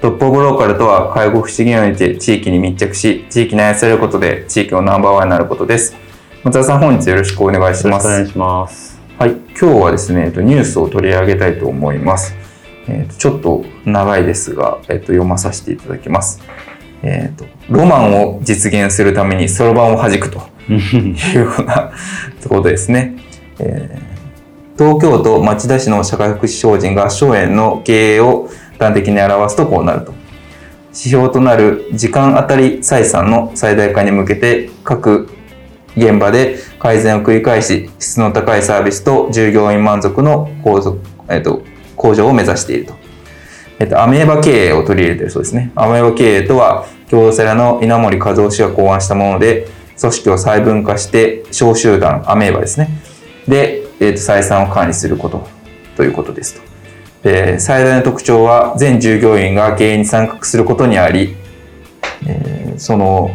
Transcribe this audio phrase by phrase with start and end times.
[0.00, 5.94] トップオブローカルとは介護福祉業にて地域に密着し地域に愛されることで地域のナンバーワンになることです。
[6.42, 8.06] 松田さん本日よろしくお願いします。
[8.06, 8.98] お願いします。
[9.18, 9.32] はい。
[9.32, 12.34] 今日はですねニュースを取り上げたいと思います。
[12.88, 16.40] えー、とちょっと長いですが、えー、と読まさせていただきます。
[17.02, 20.40] えーと、ロマンを実現するためにそろばんを弾くと。
[20.70, 21.92] いうような
[22.42, 23.16] ところですね。
[23.58, 28.48] えー、東京都町田市の社会福祉法人合唱園の経営を
[28.80, 30.12] 端的に表すとこうなると。
[30.88, 35.28] 指標となる時間当たり採算の最大化に向けて各
[35.96, 41.62] 現場で改善を繰り返し質の高いサービスと従業員満足の構造、えーと
[42.00, 42.94] 向上を目指していると。
[43.78, 45.70] えっと、アメーバ経営を取り入れているそうですね。
[45.74, 52.88] アメーバ経営とは、共同セラの稲森和夫氏が考案したもので、組織を細分化して小集団、アメーバですね。
[53.46, 55.46] で、えっと、採算を管理すること
[55.96, 56.69] ということですと。
[57.22, 61.36] で最大の特徴は、全従業員が経営に参画することにあり、
[62.26, 63.30] えー、その、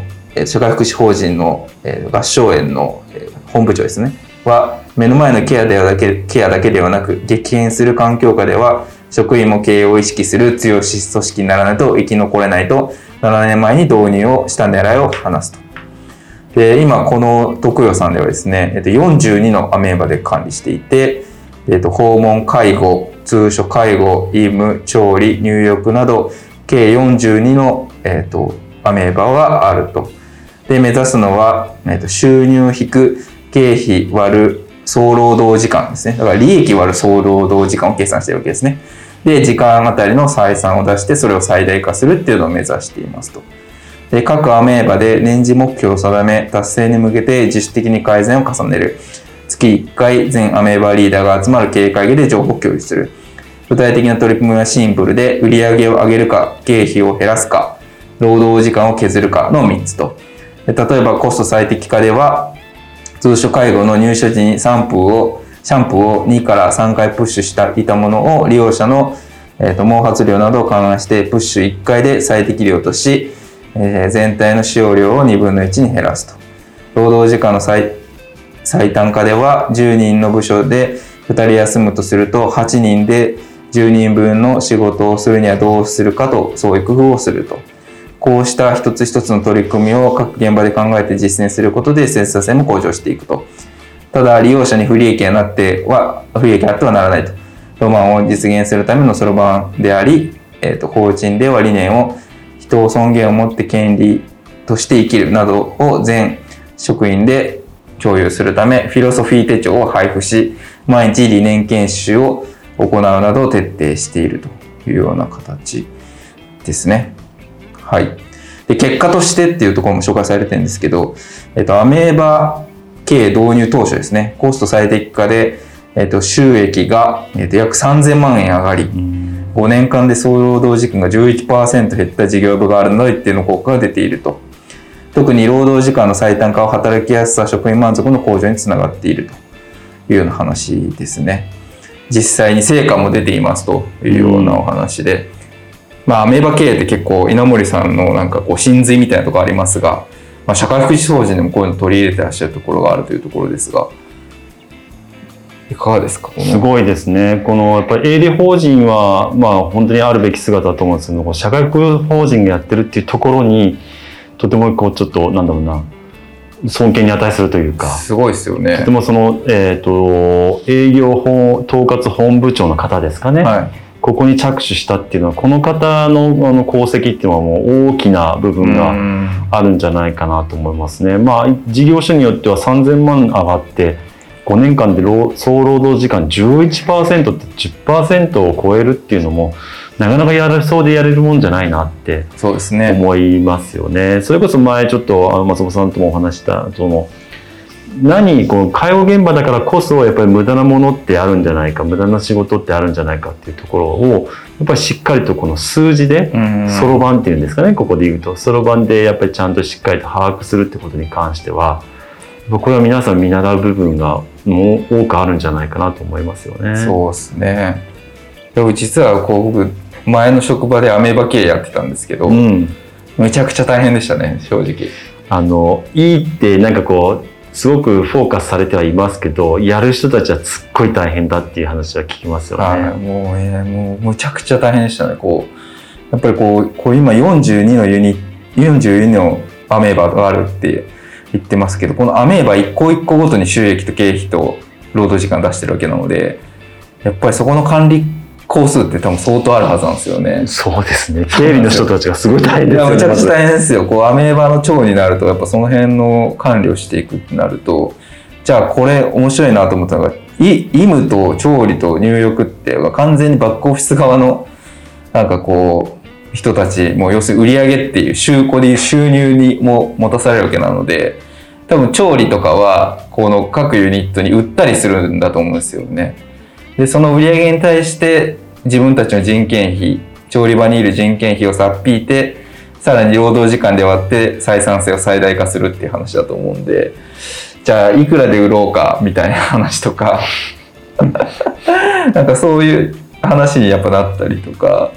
[0.45, 4.13] 社会福祉法人の、えー、合唱園の、えー、本部長ですね。
[4.45, 15.59] は目の前のケアではだけケアだけではなく激変する環境下では職員も経営を意識する強い組織にならないと生き残れないと7年前に導入をした狙いを話すと。
[16.55, 21.25] で今この徳代さんではですね、42のアメーバで管理していて、
[21.67, 26.31] えっと、訪問介護通所介護医務調理入浴など
[26.67, 30.09] 計42の、えっと、アメーバはあると。
[30.69, 33.17] で目指すのは、えっと、収入引く
[33.51, 36.17] 経費割る総労働時間ですね。
[36.17, 38.79] だから利益割る総労働時間を計算してるわけですね。
[39.25, 43.41] で、時間あたりの採算を出して、それを最大化するっていうのを目指していますと。
[44.11, 48.99] で、各アメーバで年次目標を定め、達成に向けて自主的に改善を重ねる。
[49.55, 53.09] 月1回全アメーバリーダーが集まる経営会議で情報共有する。
[53.69, 57.77] 具体的な取り組みはシンプルで、売上を上げるか、経費を減らすか、
[58.19, 60.17] 労働時間を削るかの3つと。
[60.67, 62.53] 例えばコスト最適化では、
[63.19, 69.17] 通所介護の入所時にシャンプーを、シャンプーを2から3回プッシュしたいたものを利用者の、
[69.57, 73.31] えーと、毛髪量などを勘案してプッシュ1回で最適量とし、
[73.73, 76.35] えー、全体の使用量を2分の1に減らすと。
[76.93, 78.04] 労働時間の最
[78.65, 83.37] 最短化では10人の部署で2人休むとすると8人で
[83.71, 87.59] 10人分の仕事をするにはどうするかとそういう工夫をすると。
[88.19, 93.45] こうした一つ一つの取り組みを各現場で考えて実践することで生産性も向上していくと。
[94.11, 97.33] ただ、利用者に不利益がなっては、不利益あってはならないと。
[97.79, 102.17] ロマンを実現するためのそろばんであり、えっ、ー、と、法人では理念を
[102.57, 104.23] 人を尊厳を持って権利
[104.65, 106.39] として生きるなどを全
[106.77, 107.61] 職員で
[107.99, 110.55] 共有するため、フィロソフィー手帳を配布し、
[110.87, 112.45] 毎日理念研修を
[112.77, 114.49] 行うなどを徹底していると
[114.89, 115.87] いうような形
[116.65, 117.15] ですね。
[117.73, 118.17] はい。
[118.67, 121.15] で、結果としてっていうところも紹介されてるんですけど、
[121.55, 122.65] えっと、アメーバ
[123.05, 125.59] 経営導入当初ですね、コスト最適化で、
[125.95, 128.85] えっと、収益が、えっと、約3000万円上がり、
[129.55, 134.41] 5年間で総労働時間が11%減った事業部があるので一定の効果が出ていると。
[135.15, 139.33] 特に労働時間の最短化は働きやすさ、職員満足の向上につながっていると
[140.13, 141.49] いうような話ですね。
[142.09, 145.29] 実際に成果も出ていますというようなお話で、
[146.05, 150.05] まあ、アメーバ経営って結構稲森さんのなんかこう真髄みたいなところありますが、
[150.45, 153.87] まあ、社会福祉法人でもこういうの取り入れてらっしゃるところがあるというところですが、
[155.71, 157.41] いかがですかすごいですね。
[157.45, 163.79] このやっぱり営利法人は、まあ本当にあるべき姿だと思うんですけど、社会福祉法人がやってるっていうところに、
[164.37, 165.83] とてもこうちょっと、なんだろうな、
[166.67, 167.87] 尊敬に値するというか。
[167.87, 168.77] すごいですよね。
[168.77, 173.43] とてもその、えっ、ー、と、営業本、統括本部長の方ですかね。
[173.43, 178.93] はいここに着手したっていうのはこの方のあの功績っていうのはもう大きな部分が
[179.49, 181.17] あるんじゃないかなと思いますね。
[181.17, 183.97] まあ事業所によっては3000万上がって
[184.45, 189.55] 5年間で労総労働時間11%って10%を超えるっていうのも
[189.97, 192.91] なかなかやれそうでやれるもんじゃないなってそうですね。
[192.91, 194.21] 思いますよね。
[194.21, 197.07] それこそ前ちょっとあの松本さんともお話ししたその
[198.01, 204.27] 何この介護現場だからこそやっぱり無駄なものってあるんじゃないか無駄な仕事ってあるんじゃないかっていうところを
[204.59, 211.83] やっぱりしっかりとこの数字でうんそろばんっていうんですかねここで言うとそろばんでやっぱりちゃんとしっかりと把握するってことに関しては
[212.49, 216.75] これは皆さん見習う部分がもう多くあるんじゃないかなと思いますよね。
[216.75, 217.81] そうですね。
[218.53, 219.71] でも実はこう僕
[220.05, 222.69] 前の職場でアメーバ系やってたんですけど、うん、
[223.17, 224.89] めちゃくちゃ大変でしたね正直。
[225.27, 232.63] あのいいってなんかこうすごくフォーカスされてはいますけどやる人たちはすっごい大変だっていう話は聞きますよね。
[232.63, 238.15] はい、もうねもうむちゃくちゃ大変でしたねこうやっぱりこうこう今42のユニ
[238.55, 240.85] 42のアメーバがあるって
[241.31, 244.57] 言ってますけどこのアメーバ一個一個ごとに収益と経費と
[244.93, 246.39] 労働時間出してるわけなので
[247.03, 248.05] やっぱりそこの管理
[248.47, 250.43] 工数って多分相当あるはずなんですよね。
[250.45, 252.95] そうですね経理の人たちがすごい大変ですよね。
[252.95, 253.85] めちゃくちゃ大変ですよ。
[253.85, 257.93] こうアメーバの長になるとやっぱその辺の管理をしていくってなると
[258.43, 264.47] じゃあこれ面白いなと思ったのがい医務と調理と入浴って完全にバックオフィス側の
[265.13, 271.19] なんかこう人たちもう要するに売り上げっていう収こでいう収入にも持たされるわけなので
[271.67, 276.15] 多分調理とかはこの各ユニットに売ったりするんだと思うんですよね。
[276.77, 282.37] でその売り上げに対して自分たちの人件費調理場にいる人件費をさっぴいて
[282.79, 286.93] さらに労働時間で割って採算性を最大化するっていう話だと思うんで
[287.63, 290.21] じゃあいくらで売ろうかみたいな話とか
[292.13, 294.91] なんかそういう話にやっぱなったりとか、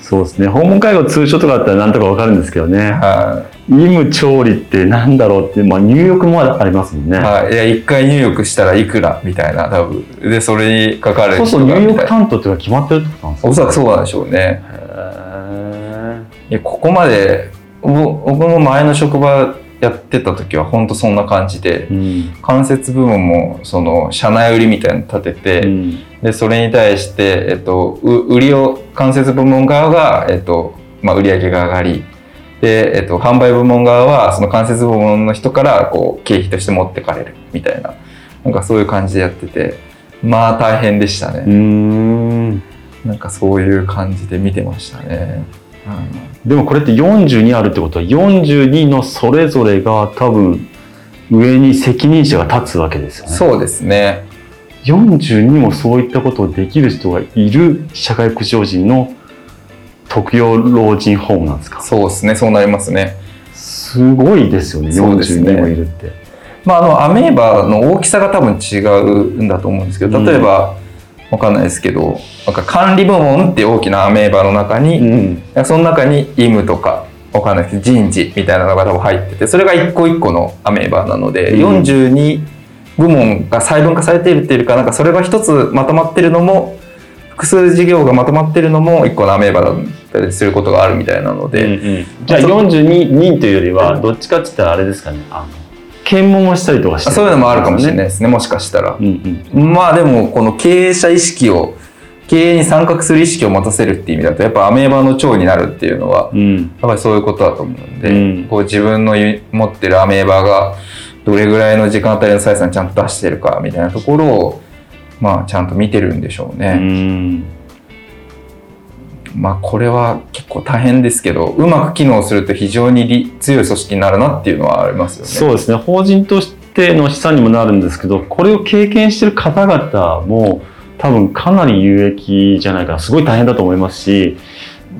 [0.00, 0.48] そうですね。
[0.48, 2.92] 訪問介護通所とかだったらなんとかわかるんですけどね。
[2.92, 7.16] は医務調理ってなんだろうって、まあ、入浴もありますもんね。
[7.16, 9.70] いはい、いや一回入浴したらいくらみたいな。
[9.70, 10.04] 多分。
[10.20, 13.48] でそれにかかるそうそう入浴担当っていうのは決まってるってことなんですか？
[13.48, 14.62] おそらくそうなんでしょうね。
[14.70, 17.50] へいやここまで
[17.80, 22.42] ぼ僕も前の職場やってた時は本当そんな感じでーうん。
[22.42, 26.20] 間接部門もその社内売りみたいなの立てて、うん。
[26.22, 32.04] でそれに対して、えっと、う売りを間接部門側が、えっとまあ、売り上げが上がり
[32.60, 37.94] で、えっと、販売部門側はその間接部門の人からこう経費として持ってかれるみたいな
[38.44, 39.78] なんかそういう感じでやってて
[40.22, 42.62] まあ大変でしたね、ん。
[43.04, 45.44] なんかそういう感じで見てましたね、
[46.46, 50.66] でもこれって42あるってことは42のそれぞれが多分
[51.30, 53.32] 上に責任者が立つわけですよね。
[53.32, 54.24] そうですね。
[54.84, 59.14] 42もそういったことをできる人がいる社会福祉法人の
[60.14, 61.82] 特養老人ホームなんですか？
[61.82, 63.16] そうですねそうなりますね。
[63.52, 65.50] すごいですよねそうですね。
[65.50, 66.12] 42もいるって。
[66.64, 70.76] まあ、あのアメーバの大きさが多分違うんだと思うんですけど例えば、
[71.30, 75.64] わかんないですけどなんか管理部門って大きなアメーバの中に、うん。
[75.64, 81.82] その中に医務とかわかんないですけど人事みたいなのが多分入っててそれが一個一個のアメーバなので、うん。
[81.82, 82.40] 42
[82.98, 86.78] 部門が細分化されているっていうかなんかそれが一つまとまってるのも
[87.30, 89.72] 複数事業がまとまってるのも一個のアメーバだ
[90.30, 92.06] することがあるみたいなので、うんうん。
[92.26, 95.18] じゃあ42人というよりはどっちかって言ったらあれですかね。
[95.30, 95.64] あの
[96.04, 98.28] 検問をしたりとかしてそういうのもあるかもしれないですね。
[98.28, 98.96] もしかしたら。
[98.98, 99.72] うんうん。
[99.72, 101.76] まあでもこの経営者意識を
[102.28, 106.56] 経営に参画する意識を持たせるっていう意味だとやっぱアメーバの長になるっていうのはうん。
[106.56, 108.44] やっぱりそういうことだと思うんで、うん。
[108.44, 110.74] こう自分のゆ持ってるアメーバが
[111.24, 114.60] どれぐらいの時間帯の採算ちゃんと出してるかみたいなところを
[115.20, 116.74] まあちゃんと見てるんでしょううね。
[116.74, 117.44] ん
[119.34, 125.30] まあこれは結構大変ですけどうまく機能すると非常にり強い組織になるなっていうのはありますよね。
[125.30, 130.62] そうですね法人としての資産にもなるんですけどこれを経験してる方々も
[130.98, 134.36] 多分かなり有益じゃないかなすごい大変だと思いますし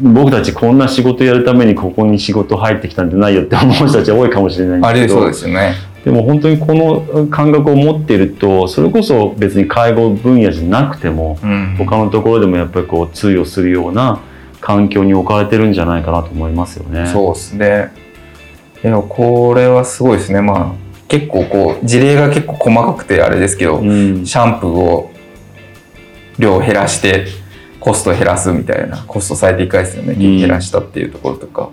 [0.02, 5.93] 僕たちこんな仕事やるためにここに仕事入ってきたんじゃないよって思う人たちは多いかもしれないんですけどあれそうですよね。
[6.04, 14.20] でも本当にこの感覚を持っているとそれこそ別に介護分野じゃなくてもうん他のところでもやっぱりこう通用するような
[14.61, 17.06] 環境に置かれてるんじゃないかなと思いますよね。
[17.06, 17.92] そうですね。
[18.82, 20.42] でもこれはすごいですね。
[20.42, 25.11] まあ結構こう事例が結構細かくてあれですけど、うんシャンプーを
[26.38, 27.26] 量を減らして
[27.80, 31.70] コスト減らすみたいなコスト最適化ですよね、うん減らしたっていうところとか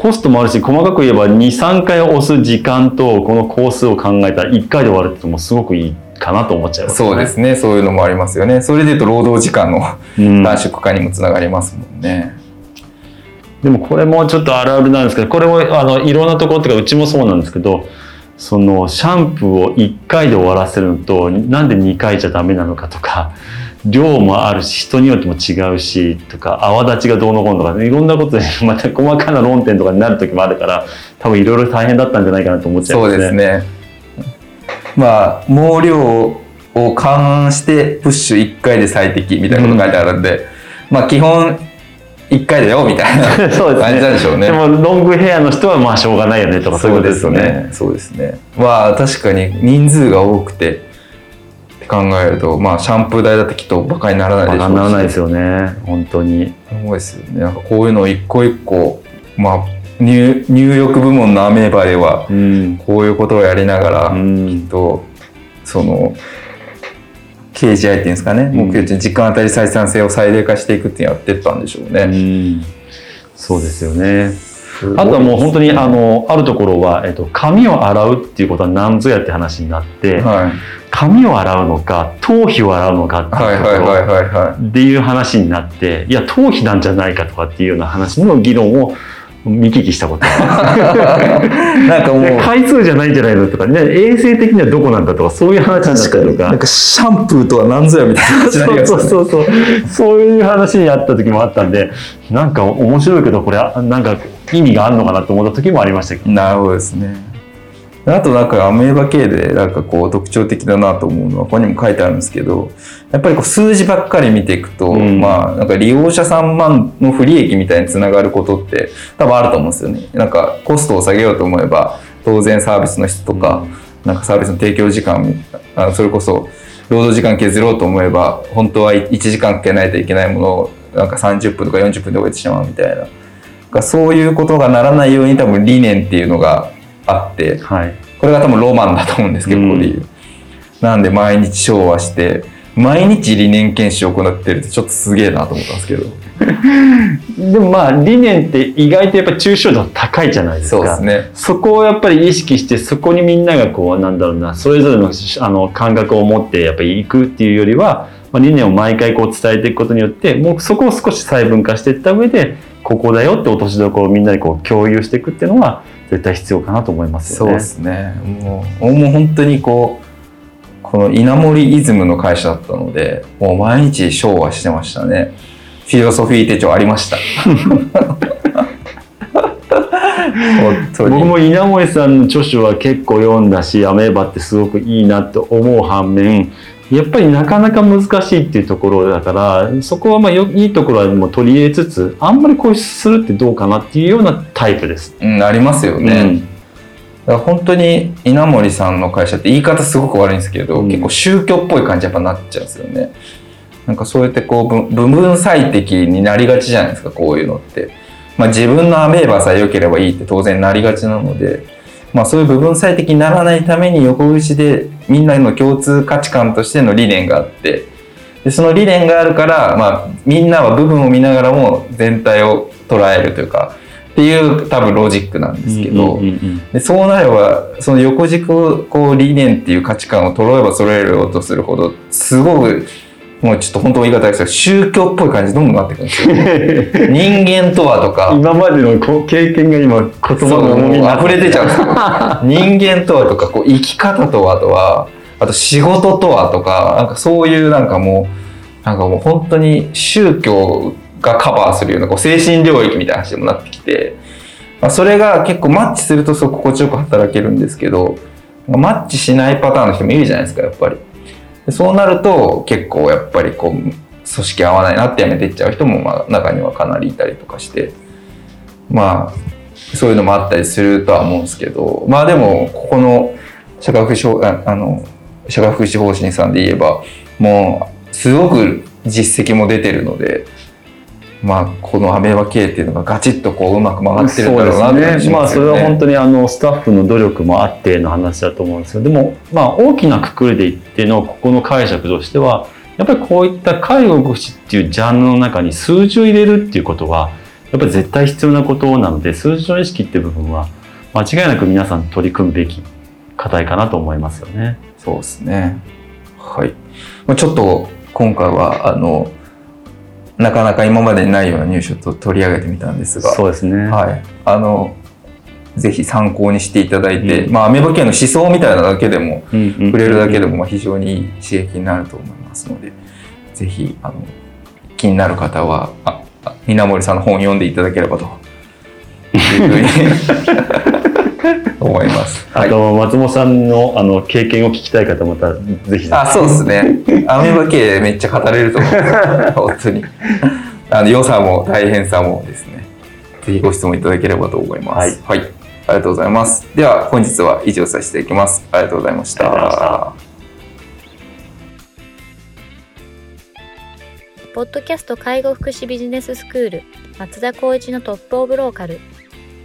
[0.00, 6.96] コストもあるし細かく言えば23回押す時間とこの工数を考えたら1回で終わるってのもすごくいいかなと思っちゃいます。
[6.96, 7.54] そうですね。
[7.54, 8.62] そういうのもありますよね。
[8.62, 9.78] それでいうと労働時間の
[10.18, 10.42] うん。
[10.42, 12.34] 短縮化にもつながりますもんね、
[13.62, 17.86] でもこれもちょっとあるあるなんですけど、これもあのいろんなところっていうかうちもそうなんですけど、
[18.38, 23.32] そのシャンプーを1回で終わらせるのと、なんで2回じゃダメなのかとか、
[23.84, 30.84] 量もあるし、人によっても違うし、とか、泡立ちがどうのこうのとか、いろんなことで、 また細かな論点とかになる時もあるから、
[31.18, 33.18] 多分いろいろ大変だったんじゃないかなと思っちゃいそうますね。
[33.18, 33.64] ですね。
[34.96, 35.98] まあ、毛量
[36.74, 40.46] を勘案して、プッシュ1回で最適みたいなこと書いてあるんで、
[40.90, 41.58] まあ、基本
[42.30, 44.46] 1回だよみたいなそうですね感じなんでしょうね。
[44.46, 47.68] でもロングヘアの人はまあしょうがないよねとかそういうことですよね。。
[47.72, 48.38] そうですね。
[48.56, 50.89] まあ確かに人数が多くて
[51.90, 54.60] 考えると、まあシャンプー代だってきっとバカにならないでしょうし。
[54.60, 55.76] バカにならないですよね。
[55.84, 56.54] 本当に。
[56.70, 57.40] そうですよね。
[57.40, 59.02] なんかこういうのを一個一個、
[59.36, 59.64] まあ
[59.98, 62.78] 入入浴部門のアメーバではうん。
[62.86, 65.02] こういうことをやりながら、うんきっと
[65.64, 66.14] その
[67.52, 72.04] KGI っていうんですかね、目標値時間当たり採算性を最大化していくってやってったんでしょううね。
[72.06, 72.64] ん。
[73.36, 74.49] そうですよね。
[74.96, 80.52] あとはもう本当にあのあるところは、えっと、髪を洗うっていうことは何ぞやって話になって、はい。
[80.90, 83.20] 髪を洗うのか頭皮を洗うのか
[84.60, 88.96] っていう話になっていや頭皮なんじゃないかとかっていうような話の議論を
[89.44, 90.26] 見聞きしたこと。
[91.88, 99.02] なんかもうる回数じゃないんじゃないのとかね衛生的にはどこなんだとかそういう話になったりとかなんかシャンプーとは何ぞやみたいな話になりますよね。
[99.04, 99.54] そうそうそうそう
[99.88, 101.90] そういう話にあった時もあったんで
[102.30, 104.16] なんか面白いけどこれなんか
[104.52, 107.29] 意味があるのかなと思った時もありましたけどなるほどですね。
[108.06, 112.70] あとなんかアメーバ系でなんかこう特徴的だなと思うのはここにも書いてあるんですけど
[113.10, 120.08] やっぱりこう数字ばっかり見ていくと、うんまあなんか利用者3万の不利益みたいにつながることって多分あると思うんですよね。
[120.12, 123.66] なんかコストを下げようと思えば当然サービスの質とか、
[124.04, 125.34] なんかサービスの提供時間
[125.76, 126.48] あそれこそ
[126.88, 133.06] 労働時間削ろうと思えば本当は1時間かけないといけないものをなんか30分とか40分で終えてしまうみたいな。
[133.70, 136.72] がそういうことがならないように多分理念っていうのが
[137.10, 137.94] あってはい。
[138.18, 139.68] これが多分ロマンだと思うんですけど、うん。
[139.70, 140.06] ここで言う。
[140.80, 146.06] なんで毎日昭和して毎日理念研修を行ってるってちょっとすげえなと思ったんですけど。
[147.38, 150.76] でもまあ理念って意外とやっぱ抽象度高いじゃないですか。
[150.78, 151.30] そうですね。
[151.34, 167.52] そこをやっぱり意識してそこにみんながこうなんだろうなそれぞれのあの感覚を持ってやっぱり行くっていうよりは、まあ、理念を毎回こう伝えていくことによってもうそこを少し細分化していった上でここだよって落としどころをみんなでこう共有していくっていうのは絶対必要かなと思いますよね。
[167.52, 168.14] そうですね。
[168.42, 175.32] もうもう本当にこうこの稲森イズムの会社だったのでもう毎日昭和してましたね。
[175.86, 177.16] フィロソフィー手帳ありました。
[180.60, 181.14] 本当に。
[181.14, 186.50] 僕も稲森さんの著書は結構読んだしアメーバってすごくいいなと思う反面
[186.90, 195.14] やっぱりなかなか難しいっていうところだからそこはまあよいいところはもう取り入れつつあんまりこうするってどうかなっていうようなタイプです。
[195.20, 196.42] うん、ありますよね、
[197.26, 203.12] だから本当に稲森さんの会社って言い方すごく悪いんですけど、うん結構宗教っぽい感じやっぱなっちゃうんですよね。
[203.86, 207.90] なんかそうやってこうぶ部分最適になりがちじゃないですかこういうのって。
[208.36, 211.62] まあ自分のアメーバさえ良ければいいって当然なりがちなので、
[212.14, 217.86] まあそういう部分最適にならないために横口でみんなの共通価値観としての理念があって、
[218.44, 223.74] でその理念があるから、まあみんなは部分を見ながらも全体を捉えるというか、
[224.12, 226.20] っていう多分ロジックなんですけど、
[226.72, 232.86] でそうなればその横軸こう理念っていう価値観を揃えば揃えるようとするほどすごく
[233.42, 237.08] もうちょっと本当言い方ですけど宗教っぽい感じにどんどんなってくるんですよ。
[237.08, 238.32] 人間とはとか。
[238.34, 241.86] 今までのこう経験が今言葉の重みに溢れ出ちゃうんですよ。
[242.44, 245.06] 人間とはとかこう生き方とはとは
[245.38, 248.28] あと仕事とはとかなんかそういうなんかも
[248.84, 250.92] うなんかもう本当に宗教
[251.22, 254.16] がカバーするようなこう精神領域みたいな話にもなってきて、
[254.82, 258.16] まあ、それが結構マッチするとそう心地よく働けるんですけど
[258.68, 260.96] マッチしないパターンの人もいるじゃないですかやっぱり。
[261.72, 267.92] そうなると結構やっぱりこう組織合わないなってやめていっちゃう人もまあ中にはかなりいたりとかして。
[268.90, 269.50] まあ
[269.96, 272.04] そういうのもあったりするとは思うんですけど。
[272.08, 273.34] まあでもここの
[273.80, 275.04] 社会福祉法あの
[275.48, 277.02] 社会福祉法人さんで言えば
[277.38, 280.44] もうすごく実績も出てるので
[281.42, 285.32] まあこのアメーバ系っていうのがガチッとこううまく曲がってるんだろうなってそうですね。
[285.32, 289.02] まあそれは本当当にあのスタッフの努力もあっての話だと思うんですよ。
[289.02, 292.66] でもまあ大きなくくりで言ってのここの解釈としては
[292.98, 297.30] やっぱりこういった介護福祉っていうジャンルの中に数字を入れるっていうことは
[297.72, 300.68] やっぱり絶対必要なことなので数字の意識っていう部分は
[301.14, 302.82] 間違いなく皆さん取り組むべき
[303.36, 304.78] 課題かなと思いますよね。
[304.98, 305.78] そうですね
[306.38, 306.74] はい
[307.26, 309.30] まあちょっと今回はあの
[310.40, 313.76] なかなか今までにないような入試をと取り上げてみたんですが、そうですね。
[313.88, 314.96] はい、あの
[315.76, 317.52] ぜひ参考にしていただいて、うん。
[317.52, 322.90] まあ、アメバ系の思想みたいなだけでもうんうん触れるだけでもまあ非常にいい刺激になると思いますので、
[323.52, 324.24] ぜひあの
[324.96, 328.40] 気になる方はああ稲森さんの本を読んでいただければと。
[329.32, 331.09] いうふうに
[331.80, 332.46] 思います。
[332.54, 336.08] あと、松本さんのあの経験を聞きたい方またぜひ。
[336.10, 336.98] あ、そうですね。
[337.26, 338.92] アメバ系めっちゃ語れると思う。
[339.54, 340.04] 本当に。
[340.90, 342.84] あの良さも大変さもですね。
[343.42, 345.20] ぜひご質問いただければと思います。
[345.24, 345.38] はい。
[345.86, 346.66] ありがとうございます。
[346.74, 348.66] では本日は以上させていただきます。
[348.72, 350.12] ありがとうございました。
[354.52, 356.82] ポッドキャスト介護福祉ビジネススクール
[357.18, 358.98] 松田光一のトップオブローカル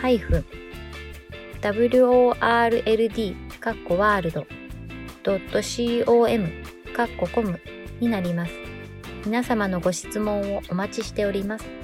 [0.00, 0.44] ハイフン
[1.60, 4.46] world かっこワールド
[5.24, 6.48] .com
[6.94, 7.60] かっこコム
[7.98, 8.52] になります。
[9.26, 11.77] 皆様のご質問をお待ちしております。